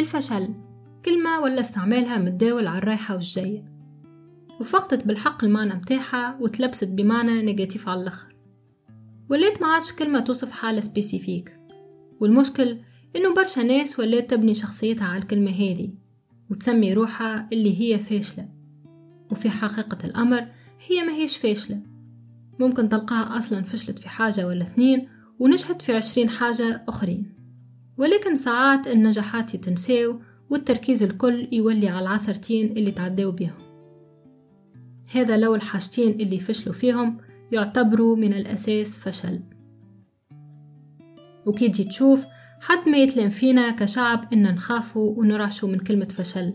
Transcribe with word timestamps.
الفشل 0.00 0.54
كلمة 1.04 1.40
ولا 1.40 1.60
استعمالها 1.60 2.18
متداول 2.18 2.66
على 2.66 2.78
الرايحة 2.78 3.14
والجاية. 3.14 3.64
وفقدت 4.60 5.06
بالحق 5.06 5.44
المعنى 5.44 5.74
متاعها 5.74 6.38
وتلبست 6.40 6.88
بمعنى 6.88 7.42
négatif 7.42 7.88
على 7.88 8.00
الآخر. 8.00 8.36
ولات 9.30 9.62
ما 9.62 9.68
عادش 9.68 9.92
كلمة 9.92 10.20
توصف 10.20 10.50
حالة 10.50 10.80
spécifique. 10.80 11.60
والمشكل 12.20 12.78
إنه 13.16 13.34
برشا 13.34 13.60
ناس 13.60 14.00
ولات 14.00 14.30
تبني 14.30 14.54
شخصيتها 14.54 15.04
على 15.04 15.22
الكلمة 15.22 15.50
هذه 15.50 15.90
وتسمي 16.50 16.92
روحها 16.92 17.48
اللي 17.52 17.80
هي 17.80 17.98
فاشلة. 17.98 18.48
وفي 19.30 19.50
حقيقة 19.50 19.98
الأمر 20.04 20.46
هي 20.86 21.02
ما 21.06 21.12
هيش 21.12 21.36
فاشلة. 21.36 21.80
ممكن 22.60 22.88
تلقاها 22.88 23.38
أصلا 23.38 23.62
فشلت 23.62 23.98
في 23.98 24.08
حاجة 24.08 24.46
ولا 24.46 24.64
اثنين 24.64 25.08
ونجحت 25.38 25.82
في 25.82 25.92
عشرين 25.92 26.30
حاجة 26.30 26.84
أخرين. 26.88 27.39
ولكن 28.00 28.36
ساعات 28.36 28.86
النجاحات 28.86 29.54
يتنساو 29.54 30.20
والتركيز 30.50 31.02
الكل 31.02 31.48
يولي 31.52 31.88
على 31.88 32.02
العثرتين 32.02 32.66
اللي 32.66 32.90
تعداو 32.90 33.32
بيهم. 33.32 33.60
هذا 35.10 35.36
لو 35.36 35.54
الحاجتين 35.54 36.20
اللي 36.20 36.38
فشلوا 36.38 36.74
فيهم 36.74 37.18
يعتبروا 37.52 38.16
من 38.16 38.32
الأساس 38.32 38.98
فشل. 38.98 39.40
وكي 41.46 41.68
تجي 41.68 41.84
تشوف 41.84 42.26
حد 42.60 42.88
ما 42.88 42.96
يتلام 42.96 43.28
فينا 43.28 43.70
كشعب 43.70 44.32
إن 44.32 44.54
نخافوا 44.54 45.18
ونرعشوا 45.18 45.68
من 45.68 45.78
كلمة 45.78 46.08
فشل. 46.08 46.54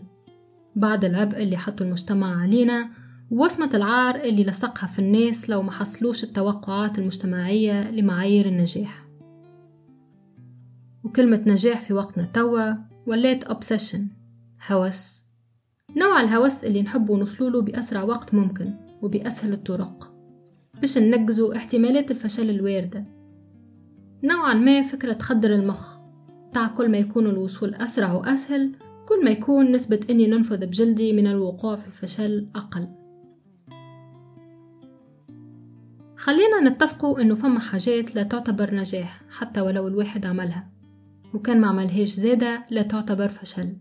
بعد 0.76 1.04
العبء 1.04 1.42
اللي 1.42 1.56
حطوا 1.56 1.86
المجتمع 1.86 2.42
علينا 2.42 2.90
ووصمة 3.30 3.70
العار 3.74 4.16
اللي 4.16 4.44
لصقها 4.44 4.86
في 4.86 4.98
الناس 4.98 5.50
لو 5.50 5.62
ما 5.62 5.70
حصلوش 5.70 6.24
التوقعات 6.24 6.98
المجتمعية 6.98 7.90
لمعايير 7.90 8.46
النجاح. 8.46 9.05
وكلمة 11.06 11.42
نجاح 11.46 11.80
في 11.80 11.94
وقتنا 11.94 12.24
توا 12.24 12.74
ولات 13.06 13.44
obsession 13.44 14.00
هوس. 14.70 15.24
نوع 15.96 16.20
الهوس 16.20 16.64
اللي 16.64 16.82
نحبوا 16.82 17.18
نوصلوله 17.18 17.62
بأسرع 17.62 18.02
وقت 18.02 18.34
ممكن 18.34 18.74
وبأسهل 19.02 19.52
الطرق. 19.52 20.14
باش 20.80 20.98
ننجزوا 20.98 21.56
احتمالات 21.56 22.10
الفشل 22.10 22.50
الواردة. 22.50 23.04
نوعا 24.24 24.54
ما 24.54 24.82
فكرة 24.82 25.12
تخدر 25.12 25.54
المخ. 25.54 25.96
تاع 26.52 26.66
كل 26.66 26.90
ما 26.90 26.98
يكون 26.98 27.26
الوصول 27.26 27.74
أسرع 27.74 28.12
وأسهل 28.12 28.72
كل 29.08 29.24
ما 29.24 29.30
يكون 29.30 29.72
نسبة 29.72 30.00
إني 30.10 30.26
ننفذ 30.26 30.66
بجلدي 30.66 31.12
من 31.12 31.26
الوقوع 31.26 31.76
في 31.76 31.86
الفشل 31.86 32.48
أقل. 32.54 32.88
خلينا 36.16 36.60
نتفقوا 36.70 37.20
إنه 37.20 37.34
فما 37.34 37.60
حاجات 37.60 38.14
لا 38.14 38.22
تعتبر 38.22 38.74
نجاح 38.74 39.22
حتى 39.30 39.60
ولو 39.60 39.88
الواحد 39.88 40.26
عملها. 40.26 40.75
وكان 41.34 41.60
ما 41.60 41.66
عملهاش 41.66 42.08
زادة 42.08 42.66
لا 42.70 42.82
تعتبر 42.82 43.28
فشل. 43.28 43.76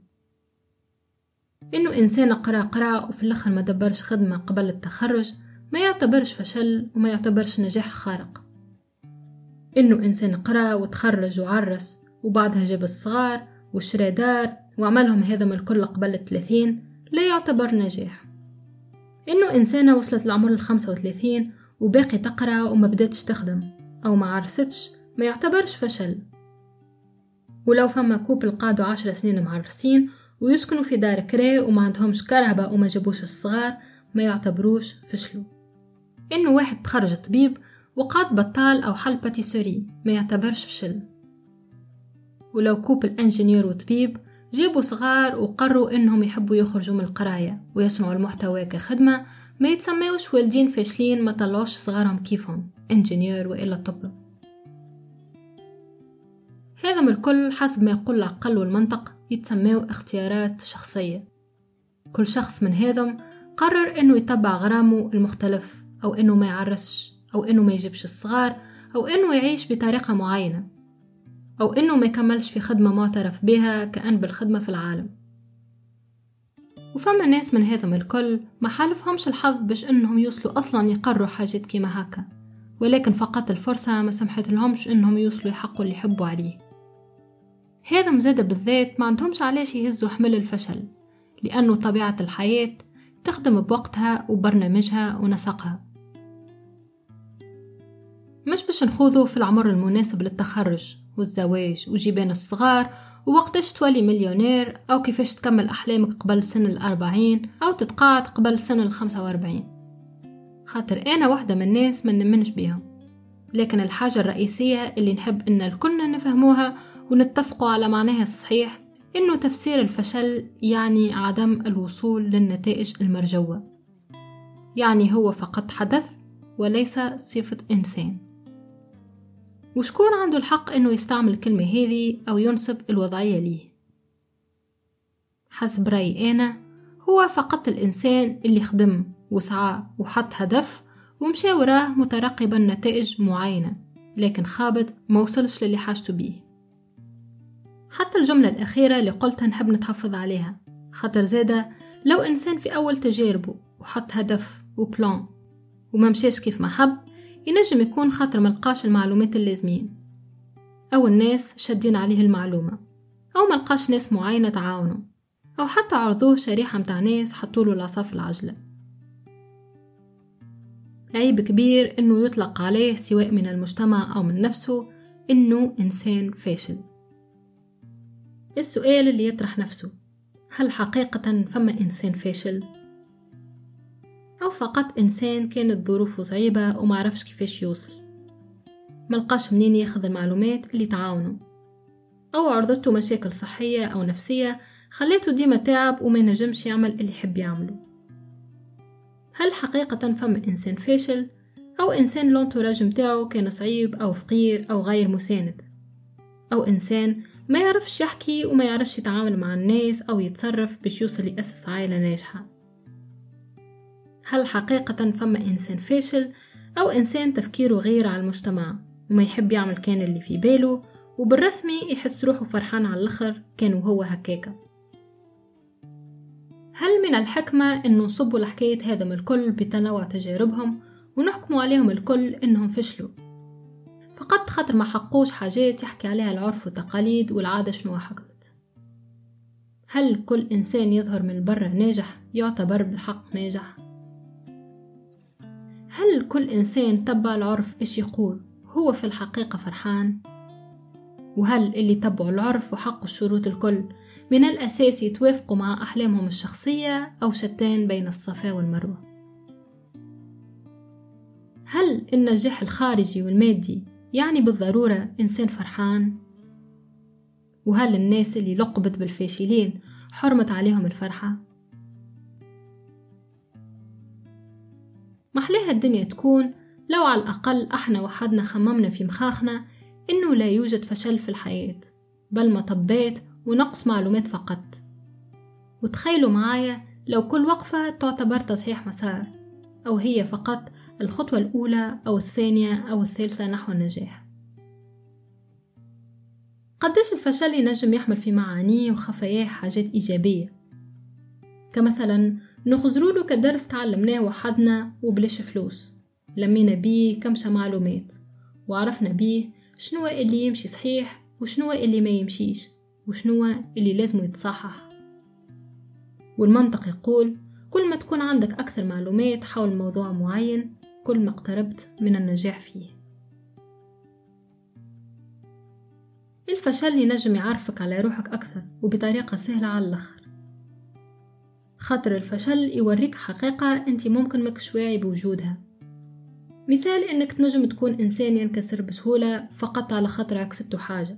إنه 1.74 1.98
إنسان 1.98 2.34
قرأ 2.34 2.62
قرأ 2.62 3.06
وفي 3.06 3.24
الآخر 3.24 3.52
ما 3.52 3.62
دبرش 3.62 4.04
خدمة 4.04 4.38
قبل 4.38 4.70
التخرج 4.70 5.34
ما 5.73 5.80
يعتبرش 5.80 6.34
فشل 6.34 6.90
وما 6.96 7.10
يعتبرش 7.10 7.60
نجاح 7.60 7.92
خارق. 7.92 8.44
إنه 9.78 9.96
إنسان 9.96 10.36
قرأ 10.36 10.73
وتخرج 10.73 11.40
وعرس 11.40 11.98
وبعدها 12.23 12.66
جاب 12.66 12.84
الصغار 12.84 13.48
وشرى 13.73 14.12
دار 14.12 14.58
وعملهم 14.78 15.23
هذا 15.23 15.46
من 15.46 15.54
الكل 15.54 15.86
قبل 15.86 16.14
الثلاثين 16.14 16.86
لا 17.12 17.28
يعتبر 17.28 17.76
نجاح. 17.76 18.26
إنه 19.30 19.56
إنسانة 19.56 19.96
وصلت 19.96 20.26
لعمر 20.26 20.50
الخمسة 20.50 20.92
وثلاثين 20.92 21.52
وباقي 21.80 22.18
تقرأ 22.18 22.64
وما 22.64 22.88
بدأتش 22.88 23.23
تخدم 23.23 23.72
أو 24.06 24.16
ما 24.16 24.26
عرستش 24.26 24.92
ما 25.18 25.26
يعتبرش 25.26 25.76
فشل. 25.76 26.17
ولو 27.65 27.87
فما 27.87 28.17
couple 28.17 28.52
قعدوا 28.52 28.86
عشر 28.86 29.14
سنين 29.14 29.43
معرسين 29.43 30.09
ويسكنوا 30.42 30.83
في 30.83 30.98
دار 30.98 31.20
كري 31.20 31.59
وما 31.59 31.81
عندهمش 31.81 32.27
كرهبة 32.27 32.73
وما 32.73 32.87
جابوش 32.87 33.23
الصغار 33.23 33.73
ما 34.15 34.23
يعتبروش 34.23 34.93
فشلوا. 34.93 35.43
إنه 36.33 36.52
واحد 36.52 36.81
تخرج 36.83 37.15
طبيب 37.15 37.58
وقعد 37.95 38.36
بطال 38.36 38.83
أو 38.83 38.93
حل 38.93 39.17
pâtisserie 39.17 39.88
ما 40.05 40.11
يعتبرش 40.11 40.65
فشل. 40.65 41.02
ولو 42.54 42.81
couple 42.82 43.16
ingénieur 43.20 43.67
وطبيب 43.67 44.17
جابوا 44.54 44.81
صغار 44.81 45.36
وقرروا 45.39 45.95
إنهم 45.95 46.23
يحبوا 46.23 46.55
يخرجوا 46.55 46.95
من 46.95 47.02
القراية 47.04 47.61
ويصنعوا 47.75 48.14
المحتوى 48.14 48.65
كخدمة 48.65 49.25
ما 49.59 49.70
يتسميوش 49.70 50.33
والدين 50.33 50.67
فاشلين 50.67 51.23
ما 51.23 51.31
طلعوش 51.31 51.70
صغارهم 51.70 52.17
كيفهم 52.17 52.70
إنجينير 52.92 53.48
وإلا 53.48 53.75
طب. 53.75 54.24
هذا 56.83 57.02
من 57.02 57.08
الكل 57.08 57.52
حسب 57.52 57.83
ما 57.83 57.91
يقول 57.91 58.15
العقل 58.15 58.58
والمنطق 58.58 59.13
يتسماو 59.31 59.80
اختيارات 59.80 60.61
شخصية. 60.61 61.27
كل 62.13 62.27
شخص 62.27 62.63
من 62.63 62.73
هذم 62.73 63.17
قرر 63.58 63.99
إنه 63.99 64.17
يتبع 64.17 64.58
غرامه 64.58 65.09
المختلف 65.13 65.86
أو 66.03 66.13
إنه 66.13 66.36
ما 66.36 66.45
يعرسش 66.45 67.13
أو 67.36 67.43
إنه 67.43 67.63
ما 67.63 67.73
يجيبش 67.73 68.05
الصغار 68.05 68.55
أو 68.95 69.08
إنه 69.08 69.36
يعيش 69.36 69.73
بطريقة 69.73 70.13
معينة 70.13 70.67
أو 71.61 71.73
إنه 71.73 71.95
ما 71.95 72.05
يكملش 72.05 72.52
في 72.52 72.59
خدمة 72.59 72.93
معترف 72.93 73.45
بها 73.45 73.86
كأن 73.86 74.17
بالخدمة 74.17 74.59
في 74.59 74.69
العالم. 74.69 75.09
وفما 76.95 77.25
ناس 77.25 77.53
من 77.53 77.63
هذم 77.63 77.93
الكل 77.93 78.39
ما 78.61 78.69
حالفهمش 78.69 79.27
الحظ 79.27 79.55
باش 79.61 79.86
إنهم 79.89 80.19
يوصلوا 80.19 80.57
أصلا 80.57 80.87
يقروا 80.87 81.27
حاجات 81.27 81.65
كيما 81.65 82.02
هكا 82.02 82.25
ولكن 82.80 83.11
فقط 83.11 83.52
الفرصة 83.52 84.02
ما 84.02 84.11
سمحت 84.11 84.49
لهمش 84.49 84.87
إنهم 84.87 85.17
يوصلوا 85.17 85.47
يحقوا 85.47 85.86
اللي 85.86 85.93
يحبوا 85.93 86.27
عليه. 86.27 86.64
هذا 87.88 88.12
مزادة 88.12 88.44
بالذات 88.44 89.00
ما 89.00 89.06
عندهمش 89.06 89.42
علاش 89.42 89.76
يهزوا 89.76 90.10
حمل 90.10 90.36
الفشل 90.36 90.84
لأنه 91.44 91.76
طبيعة 91.76 92.16
الحياة 92.22 92.78
تخدم 93.23 93.62
بوقتها 93.62 94.26
وبرنامجها 94.30 95.18
ونسقها. 95.18 95.86
مش 98.48 98.66
باش 98.66 98.84
نخوضوا 98.84 99.26
في 99.26 99.38
العمر 99.38 99.70
المناسب 99.70 100.22
للتخرج 100.22 100.98
والزواج 101.18 101.86
وجيبان 101.90 102.32
الصغار 102.32 102.90
ووقتاش 103.26 103.73
تولي 103.73 104.02
مليونير 104.02 104.80
أو 104.90 105.02
كيفاش 105.02 105.36
تكمل 105.36 105.70
أحلامك 105.70 106.23
قبل 106.23 106.44
سن 106.44 106.66
الأربعين 106.66 107.50
أو 107.64 107.72
تتقاعد 107.72 108.28
قبل 108.28 108.60
سن 108.60 108.80
الخمسة 108.80 109.23
وأربعين. 109.23 109.72
خاطر 110.66 111.04
أنا 111.08 111.28
واحدة 111.28 111.56
من 111.56 111.62
الناس 111.62 112.06
من 112.06 112.20
نمنش 112.20 112.50
بيهم. 112.50 112.95
لكن 113.55 113.80
الحاجة 113.80 114.20
الرئيسية 114.20 114.93
اللي 114.98 115.14
نحب 115.14 115.48
إن 115.48 115.61
الكلنا 115.61 116.08
نفهموها 116.08 116.76
ونتفقوا 117.11 117.70
على 117.70 117.89
معناها 117.89 118.23
الصحيح 118.23 118.80
إنه 119.16 119.36
تفسير 119.36 119.80
الفشل 119.80 120.45
يعني 120.61 121.14
عدم 121.14 121.61
الوصول 121.66 122.23
للنتائج 122.23 122.93
المرجوة. 123.02 123.64
يعني 124.76 125.14
هو 125.14 125.32
فقط 125.32 125.71
حدث 125.71 126.11
وليس 126.58 126.99
صفة 126.99 127.58
إنسان. 127.71 128.18
وشكون 129.75 130.13
عنده 130.22 130.38
الحق 130.38 130.72
إنه 130.72 130.89
يستعمل 130.89 131.33
الكلمة 131.33 131.63
هذه 131.63 132.18
أو 132.30 132.38
ينسب 132.38 132.77
الوضعية 132.89 133.39
ليه؟ 133.39 133.75
حسب 135.50 135.88
رأيي 135.88 136.31
أنا 136.31 136.57
هو 137.10 137.27
فقط 137.27 137.68
الإنسان 137.68 138.39
اللي 138.45 138.62
خدم 138.62 139.04
وسعى 139.31 139.83
وحط 140.00 140.33
هدف 140.33 140.85
ومشى 141.25 141.53
وراه 141.53 141.88
مترقبا 141.88 142.57
نتائج 142.57 143.21
معينة 143.21 143.75
لكن 144.18 144.44
خابط 144.44 144.86
ما 145.09 145.21
وصلش 145.21 145.63
للي 145.63 145.77
حاجته 145.77 146.13
بيه. 146.13 146.33
حتى 147.91 148.18
الجملة 148.18 148.50
الأخيرة 148.50 149.00
اللي 149.00 149.12
قلتها 149.12 149.47
نحب 149.47 149.69
نتحفظ 149.69 150.15
عليها. 150.15 150.59
خاطر 150.94 151.24
زادة 151.24 151.69
لو 152.06 152.18
إنسان 152.18 152.57
في 152.57 152.75
أول 152.75 152.97
تجاربه 152.97 153.56
وحط 153.80 154.12
هدف 154.12 154.63
وبلان 154.77 155.25
وما 155.94 156.10
مشاش 156.10 156.39
كيف 156.39 156.62
ما 156.62 156.68
حب 156.68 156.98
ينجم 157.48 157.81
يكون 157.81 158.12
خاطر 158.12 158.39
ملقاش 158.39 158.86
المعلومات 158.86 159.36
اللازمين. 159.36 159.95
أو 160.94 161.07
الناس 161.07 161.54
شادين 161.57 161.95
عليه 161.95 162.21
المعلومة. 162.21 162.80
أو 163.38 163.48
ملقاش 163.51 163.89
ناس 163.89 164.13
معينة 164.13 164.50
تعاونوا 164.50 164.98
أو 165.60 165.66
حتى 165.68 165.95
عرضوه 165.95 166.36
شريحة 166.36 166.80
متاع 166.80 167.00
ناس 167.00 167.33
حطوله 167.33 167.74
العصا 167.74 168.04
في 168.04 168.13
العجلة. 168.13 168.56
عيب 171.16 171.42
كبير 171.42 171.96
إنه 172.00 172.26
يطلق 172.26 172.62
عليه 172.62 172.96
سواء 172.96 173.32
من 173.32 173.48
المجتمع 173.48 174.16
أو 174.16 174.24
من 174.24 174.42
نفسه 174.42 174.90
إنه 175.30 175.76
إنسان 175.80 176.32
فاشل. 176.32 176.78
السؤال 178.58 179.08
اللي 179.08 179.28
يطرح 179.28 179.60
نفسه 179.60 179.92
هل 180.56 180.72
حقيقة 180.72 181.44
فما 181.44 181.72
إنسان 181.82 182.12
فاشل؟ 182.12 182.64
أو 184.44 184.50
فقط 184.50 185.00
إنسان 185.00 185.50
كانت 185.50 185.88
ظروفه 185.88 186.24
صعيبة 186.24 186.78
ومعرفش 186.80 187.24
كيفاش 187.24 187.64
يوصل. 187.64 187.94
ملقاش 189.10 189.54
منين 189.54 189.76
ياخذ 189.76 190.06
المعلومات 190.06 190.74
اللي 190.74 190.86
تعاونوا 190.86 191.36
أو 192.36 192.48
عرضته 192.48 192.92
مشاكل 192.92 193.32
صحية 193.32 193.86
أو 193.86 194.04
نفسية 194.04 194.60
خليته 194.92 195.32
ديما 195.32 195.56
تعب 195.56 196.02
وما 196.02 196.20
نجمش 196.20 196.66
يعمل 196.66 196.92
اللي 196.92 197.12
يحب 197.12 197.38
يعمله. 197.38 197.94
هل 199.38 199.54
حقيقة 199.54 200.14
فما 200.14 200.42
إنسان 200.48 200.76
فاشل؟ 200.76 201.30
أو 201.80 201.92
إنسان 201.92 202.30
لونتوراج 202.30 202.84
متاعه 202.84 203.28
كان 203.28 203.50
صعيب 203.50 203.96
أو 203.96 204.14
فقير 204.14 204.68
أو 204.72 204.82
غير 204.82 205.08
مساند؟ 205.08 205.62
أو 206.54 206.64
إنسان 206.64 207.24
ما 207.50 207.60
يعرفش 207.60 208.02
يحكي 208.02 208.46
وما 208.46 208.64
يعرفش 208.64 209.00
يتعامل 209.00 209.38
مع 209.38 209.54
الناس 209.54 210.02
أو 210.02 210.20
يتصرف 210.20 210.78
باش 210.84 211.02
يوصل 211.02 211.28
يأسس 211.28 211.70
عائلة 211.70 212.00
ناجحة؟ 212.00 212.46
هل 214.28 214.48
حقيقة 214.48 215.12
فما 215.12 215.40
إنسان 215.40 215.78
فاشل؟ 215.78 216.31
أو 216.78 216.90
إنسان 216.90 217.34
تفكيره 217.34 217.76
غير 217.76 218.08
على 218.08 218.22
المجتمع 218.22 218.76
وما 219.12 219.24
يحب 219.24 219.52
يعمل 219.52 219.78
كان 219.78 220.02
اللي 220.02 220.22
في 220.22 220.38
باله 220.38 220.84
وبالرسمي 221.18 221.92
يحس 221.92 222.26
روحه 222.26 222.44
فرحان 222.44 222.86
على 222.86 223.02
الآخر 223.02 223.42
كان 223.58 223.74
وهو 223.74 224.04
هكاكا؟ 224.04 224.65
هل 226.77 227.01
من 227.07 227.16
الحكمة 227.16 227.86
إنه 227.86 228.04
نصبوا 228.04 228.39
الحكاية 228.39 228.94
هذا 228.94 229.04
الكل 229.04 229.51
بتنوع 229.51 230.04
تجاربهم 230.04 230.80
ونحكموا 231.18 231.62
عليهم 231.62 231.89
الكل 231.89 232.27
إنهم 232.27 232.68
فشلوا 232.68 233.10
فقط 234.13 234.50
خاطر 234.50 234.75
ما 234.75 234.83
حقوش 234.83 235.31
حاجات 235.31 235.83
يحكي 235.83 236.07
عليها 236.07 236.31
العرف 236.31 236.66
والتقاليد 236.66 237.31
والعادة 237.31 237.72
شنو 237.72 237.98
حكمت 237.98 238.54
هل 239.88 240.24
كل 240.25 240.48
إنسان 240.51 240.94
يظهر 240.94 241.24
من 241.24 241.44
برا 241.44 241.68
ناجح 241.68 242.18
يعتبر 242.33 242.83
بالحق 242.83 243.36
ناجح؟ 243.36 243.78
هل 245.89 246.28
كل 246.30 246.50
إنسان 246.50 247.06
تبع 247.06 247.36
العرف 247.36 247.75
إيش 247.81 247.98
يقول 247.98 248.42
هو 248.66 248.92
في 248.92 249.04
الحقيقة 249.04 249.57
فرحان؟ 249.57 250.18
وهل 251.38 251.75
اللي 251.75 251.95
تبعوا 251.95 252.30
العرف 252.30 252.74
وحقوا 252.74 253.04
الشروط 253.04 253.48
الكل 253.48 253.83
من 254.32 254.44
الأساس 254.44 255.04
يتوافقوا 255.04 255.58
مع 255.58 255.84
أحلامهم 255.84 256.28
الشخصية 256.28 257.18
أو 257.24 257.32
شتان 257.32 257.88
بين 257.88 258.08
الصفا 258.08 258.52
والمروة؟ 258.52 259.06
هل 261.66 262.08
النجاح 262.14 262.62
الخارجي 262.62 263.22
والمادي 263.22 263.84
يعني 264.14 264.42
بالضرورة 264.42 265.10
إنسان 265.20 265.48
فرحان؟ 265.48 266.18
وهل 267.66 267.96
الناس 267.96 268.38
اللي 268.38 268.56
لقبت 268.56 268.98
بالفاشلين 268.98 269.80
حرمت 270.12 270.52
عليهم 270.52 270.86
الفرحة؟ 270.86 271.36
محلاها 275.36 275.72
الدنيا 275.72 276.04
تكون 276.04 276.54
لو 276.90 277.04
على 277.04 277.22
الأقل 277.22 277.68
إحنا 277.74 278.02
وحدنا 278.02 278.44
خممنا 278.44 278.90
في 278.90 279.04
مخاخنا 279.04 279.66
إنه 280.10 280.36
لا 280.36 280.46
يوجد 280.46 280.86
فشل 280.86 281.20
في 281.20 281.30
الحياة 281.30 281.80
بل 282.32 282.54
مطبات 282.54 283.20
ونقص 283.45 283.88
معلومات 283.88 284.27
فقط. 284.27 284.63
وتخيلوا 285.83 286.30
معايا 286.30 286.81
لو 287.07 287.27
كل 287.27 287.45
وقفة 287.45 287.89
تعتبر 287.89 288.39
تصحيح 288.39 288.88
مسار 288.88 289.27
أو 289.88 289.97
هي 289.97 290.24
فقط 290.24 290.71
الخطوة 291.01 291.39
الأولى 291.39 292.00
أو 292.07 292.18
الثانية 292.18 292.74
أو 292.74 293.01
الثالثة 293.01 293.47
نحو 293.47 293.71
النجاح. 293.71 294.25
قديش 296.80 297.13
الفشل 297.13 297.53
ينجم 297.53 297.94
يحمل 297.94 298.18
في 298.18 298.31
معانيه 298.31 298.92
وخفاياه 298.92 299.45
حاجات 299.45 299.86
إيجابية؟ 299.94 300.53
كمثلا 301.74 302.38
نخزرولو 302.68 303.24
كدرس 303.24 303.68
تعلمناه 303.68 304.19
وحدنا 304.24 304.94
وبلاش 305.03 305.42
فلوس. 305.42 305.94
لمينا 306.38 306.74
بيه 306.74 307.19
كمشة 307.19 307.50
معلومات. 307.50 308.13
وعرفنا 308.68 309.09
بيه 309.09 309.45
شنو 309.77 310.07
اللي 310.07 310.45
يمشي 310.45 310.68
صحيح 310.68 311.15
وشنو 311.42 311.71
اللي 311.71 312.01
ما 312.01 312.09
يمشيش. 312.09 312.75
وشنو 313.07 313.46
اللي 313.78 313.94
لازم 313.94 314.25
يتصحح. 314.25 314.90
والمنطق 316.38 316.88
يقول 316.88 317.38
كل 317.69 317.90
ما 317.90 317.96
تكون 317.96 318.22
عندك 318.22 318.52
أكثر 318.52 318.84
معلومات 318.84 319.44
حول 319.44 319.75
موضوع 319.75 320.12
معين 320.12 320.75
كل 321.04 321.25
ما 321.25 321.30
اقتربت 321.30 321.90
من 322.02 322.16
النجاح 322.16 322.60
فيه. 322.60 322.96
الفشل 326.50 326.98
ينجم 326.98 327.36
يعرفك 327.36 327.81
على 327.81 328.02
روحك 328.02 328.28
أكثر 328.28 328.62
وبطريقة 328.81 329.38
سهلة 329.38 329.68
على 329.68 329.86
الآخر. 329.86 330.22
خاطر 331.78 332.16
الفشل 332.16 332.57
يوريك 332.57 333.16
حقيقة 333.16 333.88
أنت 333.88 334.07
ممكن 334.07 334.44
مكش 334.44 334.75
واعي 334.75 334.98
بوجودها. 334.98 335.57
مثال 336.69 337.04
إنك 337.04 337.34
تنجم 337.34 337.66
تكون 337.66 337.94
إنسان 337.94 338.38
ينكسر 338.38 338.81
بسهولة 338.81 339.48
فقط 339.52 339.94
على 339.94 340.07
خاطر 340.07 340.38
عكسته 340.38 340.78
حاجة. 340.78 341.18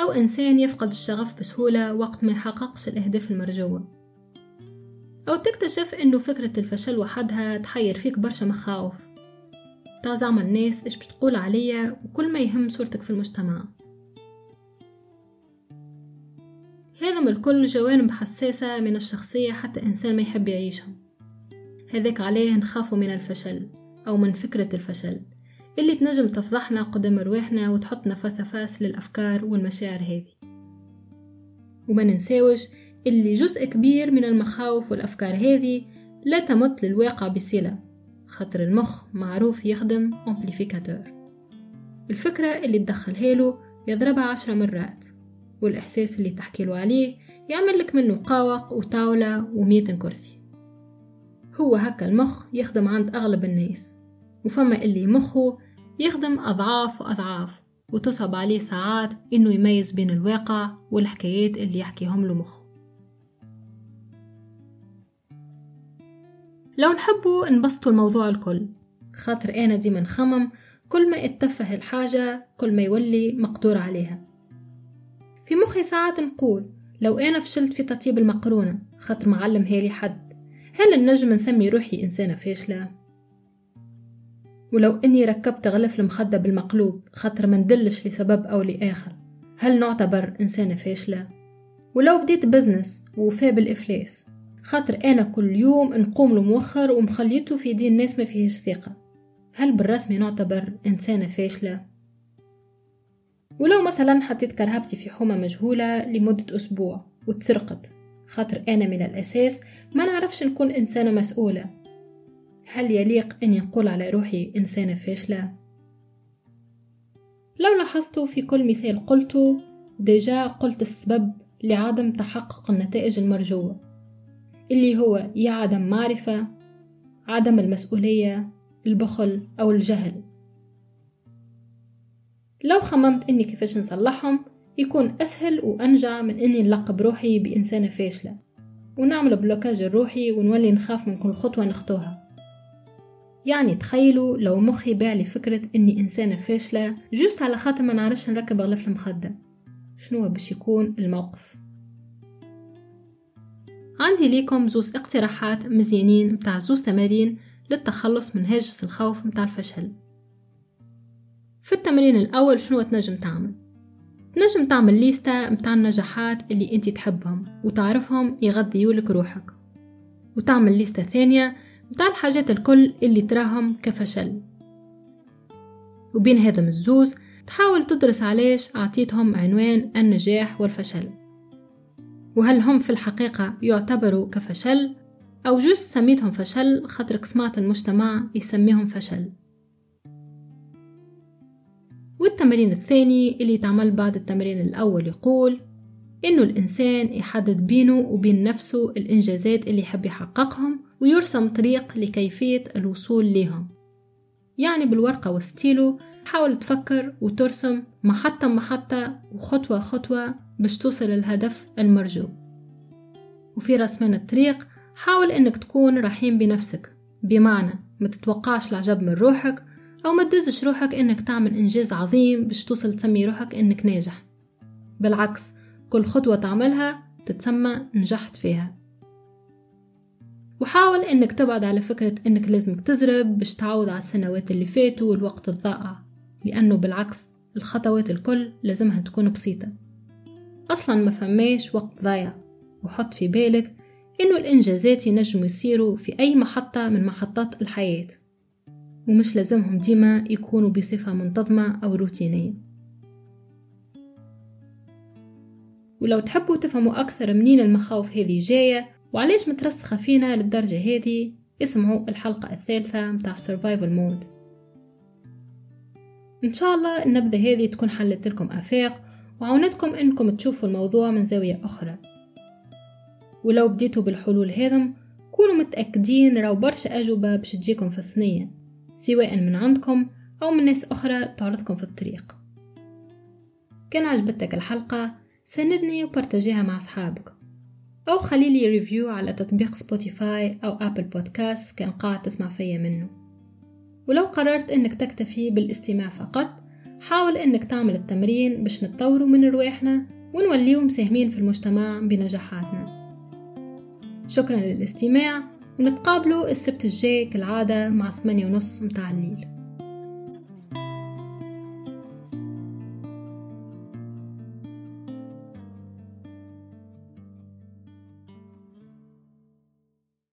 أو 0.00 0.12
إنسان 0.12 0.60
يفقد 0.60 0.88
الشغف 0.88 1.40
بسهولة 1.40 1.94
وقت 1.94 2.24
ما 2.24 2.32
يحققش 2.32 2.88
الأهداف 2.88 3.30
المرجوة. 3.30 3.88
أو 5.28 5.36
تكتشف 5.36 5.94
إنه 5.94 6.18
فكرة 6.18 6.60
الفشل 6.60 6.98
وحدها 6.98 7.58
تحير 7.58 7.94
فيك 7.94 8.18
برشا 8.18 8.44
مخاوف. 8.44 9.06
تاع 10.02 10.14
زعما 10.14 10.42
الناس 10.42 10.84
إيش 10.84 10.96
بتقول 10.96 11.36
عليا 11.36 12.00
وكل 12.04 12.32
ما 12.32 12.38
يهم 12.38 12.68
صورتك 12.68 13.02
في 13.02 13.10
المجتمع. 13.10 13.64
هذا 17.02 17.20
من 17.20 17.28
الكل 17.28 17.66
جوانب 17.66 18.10
حساسة 18.10 18.80
من 18.80 18.96
الشخصية 18.96 19.52
حتى 19.52 19.82
إنسان 19.82 20.16
ما 20.16 20.22
يحب 20.22 20.48
يعيشهم 20.48 20.96
هذاك 21.94 22.20
عليه 22.20 22.56
نخافوا 22.56 22.98
من 22.98 23.10
الفشل 23.10 23.68
أو 24.06 24.16
من 24.16 24.32
فكرة 24.32 24.74
الفشل. 24.74 25.20
اللي 25.78 25.94
تنجم 25.94 26.28
تفضحنا 26.28 26.82
قدام 26.82 27.18
رواحنا 27.18 27.70
وتحطنا 27.70 28.14
face 28.14 28.82
للأفكار 28.82 29.44
والمشاعر 29.44 30.00
هذه. 30.00 30.26
وما 31.88 32.04
ننساوش 32.04 32.64
اللي 33.06 33.32
جزء 33.32 33.64
كبير 33.64 34.10
من 34.10 34.24
المخاوف 34.24 34.90
والأفكار 34.90 35.34
هذه 35.34 35.84
لا 36.24 36.40
تمت 36.40 36.84
للواقع 36.84 37.28
بصلة 37.28 37.78
خاطر 38.26 38.62
المخ 38.62 39.04
معروف 39.14 39.66
يخدم 39.66 40.10
amplificateur 40.28 41.16
الفكرة 42.10 42.46
اللي 42.46 42.78
تدخلها 42.78 43.34
له 43.34 43.58
يضربها 43.88 44.24
عشرة 44.24 44.54
مرات 44.54 45.04
والإحساس 45.62 46.18
اللي 46.18 46.30
تحكي 46.30 46.64
له 46.64 46.76
عليه 46.76 47.16
يعمل 47.48 47.78
لك 47.78 47.94
منه 47.94 48.16
قاوق 48.16 48.72
وطاولة 48.72 49.48
ومية 49.54 49.84
كرسي. 49.84 50.40
هو 51.60 51.76
هكا 51.76 52.06
المخ 52.06 52.46
يخدم 52.52 52.88
عند 52.88 53.16
أغلب 53.16 53.44
الناس 53.44 53.96
وفما 54.44 54.82
اللي 54.82 55.06
مخه 55.06 55.58
يخدم 55.98 56.38
أضعاف 56.38 57.00
وأضعاف 57.00 57.62
وتصعب 57.92 58.34
عليه 58.34 58.58
ساعات 58.58 59.12
إنه 59.32 59.52
يميز 59.52 59.92
بين 59.92 60.10
الواقع 60.10 60.76
والحكايات 60.90 61.56
اللي 61.56 61.78
يحكيهم 61.78 62.26
له 62.26 62.34
مخه 62.34 62.66
لو 66.78 66.92
نحبوا 66.92 67.48
نبسطوا 67.48 67.92
الموضوع 67.92 68.28
الكل 68.28 68.66
خاطر 69.16 69.54
أنا 69.54 69.76
ديما 69.76 70.00
نخمم 70.00 70.50
كل 70.88 71.10
ما 71.10 71.24
اتفه 71.24 71.74
الحاجة 71.74 72.48
كل 72.56 72.76
ما 72.76 72.82
يولي 72.82 73.32
مقدور 73.32 73.78
عليها 73.78 74.24
في 75.44 75.54
مخي 75.54 75.82
ساعات 75.82 76.20
نقول 76.20 76.70
لو 77.00 77.18
أنا 77.18 77.40
فشلت 77.40 77.72
في 77.72 77.82
تطيب 77.82 78.18
المقرونة 78.18 78.78
خاطر 78.98 79.28
ما 79.28 79.62
علمهالي 79.62 79.90
حد 79.90 80.32
هل 80.80 80.94
نجم 80.94 81.32
نسمي 81.32 81.68
روحي 81.68 82.02
إنسانة 82.02 82.34
فاشلة؟ 82.34 82.90
ولو 84.72 85.00
إني 85.04 85.24
ركبت 85.24 85.66
غلف 85.66 86.00
المخدة 86.00 86.38
بالمقلوب 86.38 87.00
خاطر 87.12 87.46
ما 87.46 87.56
ندلش 87.56 88.06
لسبب 88.06 88.46
أو 88.46 88.62
لآخر. 88.62 89.12
هل 89.58 89.80
نعتبر 89.80 90.32
إنسانة 90.40 90.74
فاشلة؟ 90.74 91.28
ولو 91.94 92.22
بديت 92.22 92.46
business 92.46 93.04
وفاه 93.16 93.50
بالإفلاس 93.50 94.24
خاطر 94.62 94.98
أنا 95.04 95.22
كل 95.22 95.56
يوم 95.56 95.94
نقوم 95.94 96.34
له 96.34 96.42
موخر 96.42 96.92
ومخليته 96.92 97.56
في 97.56 97.72
يدين 97.72 97.96
ناس 97.96 98.18
ما 98.18 98.24
فيهش 98.24 98.52
ثقة. 98.52 98.96
هل 99.54 99.72
بالرسمي 99.72 100.18
نعتبر 100.18 100.72
إنسانة 100.86 101.26
فاشلة؟ 101.26 101.80
ولو 103.60 103.82
مثلا 103.82 104.20
حطيت 104.20 104.52
كرهبتي 104.52 104.96
في 104.96 105.10
حومة 105.10 105.36
مجهولة 105.36 106.06
لمدة 106.06 106.56
أسبوع 106.56 107.04
وتسرقت 107.26 107.92
خاطر 108.26 108.62
أنا 108.68 108.88
من 108.88 109.02
الأساس 109.02 109.60
ما 109.94 110.06
نعرفش 110.06 110.42
نكون 110.42 110.70
إنسانة 110.70 111.10
مسؤولة. 111.10 111.64
هل 112.72 112.90
يليق 112.90 113.36
أن 113.42 113.52
يقول 113.52 113.88
على 113.88 114.10
روحي 114.10 114.52
إنسانة 114.56 114.94
فاشلة؟ 114.94 115.52
لو 117.60 117.78
لاحظتوا 117.78 118.26
في 118.26 118.42
كل 118.42 118.70
مثال 118.70 119.06
قلته 119.06 119.60
ديجا 120.00 120.46
قلت 120.46 120.82
السبب 120.82 121.32
لعدم 121.64 122.12
تحقق 122.12 122.70
النتائج 122.70 123.18
المرجوة 123.18 123.80
اللي 124.70 124.96
هو 124.98 125.30
يا 125.36 125.50
عدم 125.50 125.88
معرفة 125.88 126.46
عدم 127.28 127.58
المسؤولية 127.58 128.48
البخل 128.86 129.48
أو 129.60 129.70
الجهل 129.70 130.22
لو 132.64 132.80
خممت 132.80 133.30
إني 133.30 133.44
كيفاش 133.44 133.78
نصلحهم 133.78 134.44
يكون 134.78 135.16
أسهل 135.20 135.60
وأنجع 135.60 136.22
من 136.22 136.38
إني 136.38 136.62
نلقب 136.62 137.00
روحي 137.00 137.38
بإنسانة 137.38 137.88
فاشلة 137.88 138.36
ونعمل 138.96 139.36
blocage 139.36 139.82
لروحي 139.82 140.32
ونولي 140.32 140.72
نخاف 140.72 141.08
من 141.08 141.18
كل 141.18 141.32
خطوة 141.32 141.64
نخطوها 141.64 142.25
يعني 143.46 143.74
تخيلوا 143.74 144.36
لو 144.36 144.60
مخي 144.60 144.94
باع 144.94 145.12
لي 145.12 145.24
فكرة 145.24 145.62
إني 145.76 146.00
إنسانة 146.00 146.36
فاشلة 146.36 146.96
juste 147.12 147.42
على 147.42 147.56
خاطر 147.56 147.82
ما 147.82 147.92
نعرفش 147.92 148.30
نركب 148.30 148.60
غلف 148.60 148.88
المخدة. 148.88 149.34
شنو 149.98 150.28
باش 150.28 150.52
يكون 150.52 150.94
الموقف؟ 150.98 151.56
عندي 154.00 154.28
ليكم 154.28 154.68
زوز 154.68 154.96
اقتراحات 154.96 155.66
مزيانين 155.66 156.32
متاع 156.32 156.58
زوز 156.58 156.82
تمارين 156.82 157.38
للتخلص 157.70 158.36
من 158.36 158.46
هاجس 158.46 158.84
الخوف 158.84 159.26
متاع 159.26 159.44
الفشل. 159.44 159.92
في 161.62 161.72
التمرين 161.72 162.16
الأول 162.16 162.60
شنو 162.60 162.82
تنجم 162.82 163.16
تعمل؟ 163.16 163.54
تنجم 164.34 164.68
تعمل 164.68 165.00
ليستة 165.00 165.50
متاع 165.50 165.74
النجاحات 165.74 166.50
اللي 166.50 166.74
انت 166.74 166.88
تحبهم 166.88 167.60
وتعرفهم 167.64 168.38
يغذيولك 168.42 169.10
روحك. 169.10 169.50
وتعمل 170.36 170.78
ليستة 170.78 171.02
ثانية 171.02 171.65
متاع 171.96 172.08
الحاجات 172.08 172.50
الكل 172.50 172.92
اللي 173.02 173.22
تراهم 173.22 173.76
كفشل. 173.82 174.40
وبين 176.14 176.38
هذا 176.38 176.68
الزوز 176.68 177.14
تحاول 177.46 177.84
تدرس 177.84 178.22
علاش 178.22 178.76
أعطيتهم 178.76 179.34
عنوان 179.34 179.90
النجاح 179.96 180.60
والفشل. 180.60 181.10
وهل 182.36 182.60
هم 182.60 182.78
في 182.78 182.90
الحقيقة 182.90 183.54
يعتبروا 183.62 184.28
كفشل؟ 184.28 184.94
أو 185.46 185.58
جوز 185.58 185.76
سميتهم 185.76 186.30
فشل 186.30 186.84
خاطرك 186.84 187.24
سمعت 187.24 187.58
المجتمع 187.58 188.28
يسميهم 188.34 188.86
فشل. 188.86 189.32
والتمرين 192.20 192.72
الثاني 192.72 193.36
اللي 193.40 193.58
تعمل 193.58 193.90
بعد 193.90 194.16
التمرين 194.16 194.60
الأول 194.60 195.06
يقول 195.06 195.60
إنه 196.24 196.42
الإنسان 196.42 197.06
يحدد 197.14 197.66
بينه 197.66 197.98
وبين 197.98 198.44
نفسه 198.44 198.90
الإنجازات 198.90 199.66
اللي 199.66 199.80
يحب 199.80 200.06
يحققهم 200.06 200.85
ويرسم 201.00 201.48
طريق 201.48 201.98
لكيفية 201.98 202.64
الوصول 202.76 203.32
لهم 203.32 203.68
يعني 204.58 204.86
بالورقة 204.86 205.30
وستيلو 205.30 205.98
تحاول 206.24 206.58
تفكر 206.58 207.14
وترسم 207.20 207.82
محطة 208.04 208.48
محطة 208.48 209.20
وخطوة 209.32 209.78
خطوة 209.78 210.34
باش 210.58 210.78
توصل 210.78 211.04
للهدف 211.04 211.68
المرجو. 211.78 212.28
وفي 213.56 213.76
رسمان 213.76 214.14
الطريق 214.14 214.66
حاول 214.96 215.30
إنك 215.30 215.56
تكون 215.56 215.98
رحيم 215.98 216.38
بنفسك 216.38 216.96
بمعنى 217.22 217.86
ما 218.00 218.08
تتوقعش 218.08 218.70
العجب 218.70 219.02
من 219.02 219.12
روحك 219.12 219.62
أو 220.06 220.12
ما 220.12 220.24
تدزش 220.24 220.64
روحك 220.64 220.94
إنك 220.94 221.20
تعمل 221.20 221.56
إنجاز 221.56 221.92
عظيم 221.92 222.48
باش 222.48 222.64
توصل 222.64 222.94
تسمي 222.94 223.26
روحك 223.26 223.54
إنك 223.54 223.86
ناجح. 223.86 224.24
بالعكس 225.00 225.52
كل 225.90 226.04
خطوة 226.04 226.36
تعملها 226.36 227.02
تتسمى 227.26 227.86
نجحت 227.94 228.36
فيها. 228.36 228.76
وحاول 230.60 230.98
إنك 230.98 231.32
تبعد 231.32 231.64
على 231.64 231.80
فكرة 231.80 232.14
إنك 232.26 232.48
لازمك 232.48 232.80
تزرب 232.80 233.38
باش 233.38 233.54
تعوض 233.54 233.88
على 233.88 233.98
السنوات 233.98 234.50
اللي 234.50 234.66
فاتوا 234.66 235.10
والوقت 235.10 235.48
الضائع. 235.48 235.96
لأنه 236.44 236.76
بالعكس 236.76 237.32
الخطوات 237.56 238.10
الكل 238.10 238.52
لازمها 238.62 239.00
تكون 239.00 239.32
بسيطة. 239.32 239.68
أصلا 240.70 240.96
ما 240.96 241.10
فماش 241.10 241.74
وقت 241.74 242.02
ضايع. 242.02 242.34
وحط 242.82 243.14
في 243.14 243.28
بالك 243.28 243.76
إنه 244.20 244.36
الإنجازات 244.36 245.06
ينجموا 245.06 245.44
يصيروا 245.44 245.96
في 245.96 246.18
أي 246.20 246.36
محطة 246.36 246.88
من 246.88 247.06
محطات 247.06 247.62
الحياة. 247.62 248.06
ومش 249.08 249.36
لازمهم 249.36 249.78
ديما 249.78 250.24
يكونوا 250.30 250.70
بصفة 250.70 251.14
منتظمة 251.14 251.80
أو 251.84 251.94
روتينية. 251.94 252.52
ولو 256.00 256.20
تحبوا 256.20 256.56
تفهموا 256.56 257.00
أكثر 257.00 257.34
منين 257.34 257.60
المخاوف 257.60 258.16
هذه 258.16 258.40
جاية 258.40 258.95
وعلاش 259.12 259.48
مترسخة 259.48 259.96
فينا 259.96 260.36
للدرجة 260.36 260.78
هذه؟ 260.78 261.32
اسمعوا 261.62 262.08
الحلقة 262.08 262.52
الثالثة 262.52 263.12
متاع 263.12 263.34
Survival 263.34 263.90
Mode. 263.98 264.26
إن 266.44 266.52
شاء 266.52 266.74
الله 266.74 267.04
النبذة 267.04 267.52
هذه 267.52 267.66
تكون 267.66 267.90
حلت 267.90 268.28
لكم 268.28 268.46
آفاق 268.46 269.02
وعاونتكم 269.40 269.94
إنكم 269.94 270.36
تشوفوا 270.36 270.68
الموضوع 270.68 271.10
من 271.10 271.24
زاوية 271.24 271.60
أخرى. 271.64 271.98
ولو 273.44 273.68
بديتوا 273.68 274.02
بالحلول 274.02 274.50
هذم 274.50 274.94
كونوا 275.30 275.54
متأكدين 275.54 276.38
راو 276.38 276.54
برشا 276.54 277.00
أجوبة 277.00 277.36
باش 277.36 277.52
تجيكم 277.52 277.90
في 277.90 277.98
الثنية 277.98 278.50
سواء 278.94 279.36
من 279.36 279.54
عندكم 279.54 280.06
أو 280.42 280.50
من 280.50 280.64
ناس 280.64 280.84
أخرى 280.84 281.24
تعرضكم 281.24 281.76
في 281.76 281.82
الطريق. 281.82 282.36
كان 283.90 284.06
عجبتك 284.06 284.54
الحلقة 284.54 285.14
سندني 285.44 286.04
و 286.04 286.10
partage 286.10 286.50
يها 286.50 286.62
مع 286.62 286.76
أصحابك. 286.76 287.35
أو 288.08 288.18
خليلي 288.18 288.68
review 288.68 289.08
على 289.08 289.32
تطبيق 289.32 289.74
Spotify 289.74 290.58
أو 290.64 290.72
Apple 290.72 291.02
Podcast 291.02 291.78
كان 291.78 291.90
قاعد 291.90 292.22
تسمع 292.22 292.48
فيا 292.48 292.78
منه. 292.78 293.08
ولو 294.08 294.24
قررت 294.24 294.70
إنك 294.70 294.94
تكتفي 294.94 295.50
بالاستماع 295.50 296.08
فقط 296.08 296.50
حاول 297.00 297.36
إنك 297.36 297.64
تعمل 297.64 297.94
التمرين 297.94 298.64
باش 298.64 298.84
نتطوروا 298.84 299.28
من 299.28 299.44
رواحنا 299.44 300.06
ونوليو 300.34 300.80
مساهمين 300.80 301.30
في 301.30 301.38
المجتمع 301.38 302.00
بنجاحاتنا. 302.00 303.06
شكرا 304.28 304.56
للاستماع 304.56 305.42
ونتقابلوا 305.80 306.50
السبت 306.50 306.84
الجاي 306.84 307.24
كالعادة 307.24 307.88
مع 307.88 308.10
ثمانية 308.10 308.46
ونص 308.46 308.82
متاع 308.82 309.10
الليل. 309.10 309.55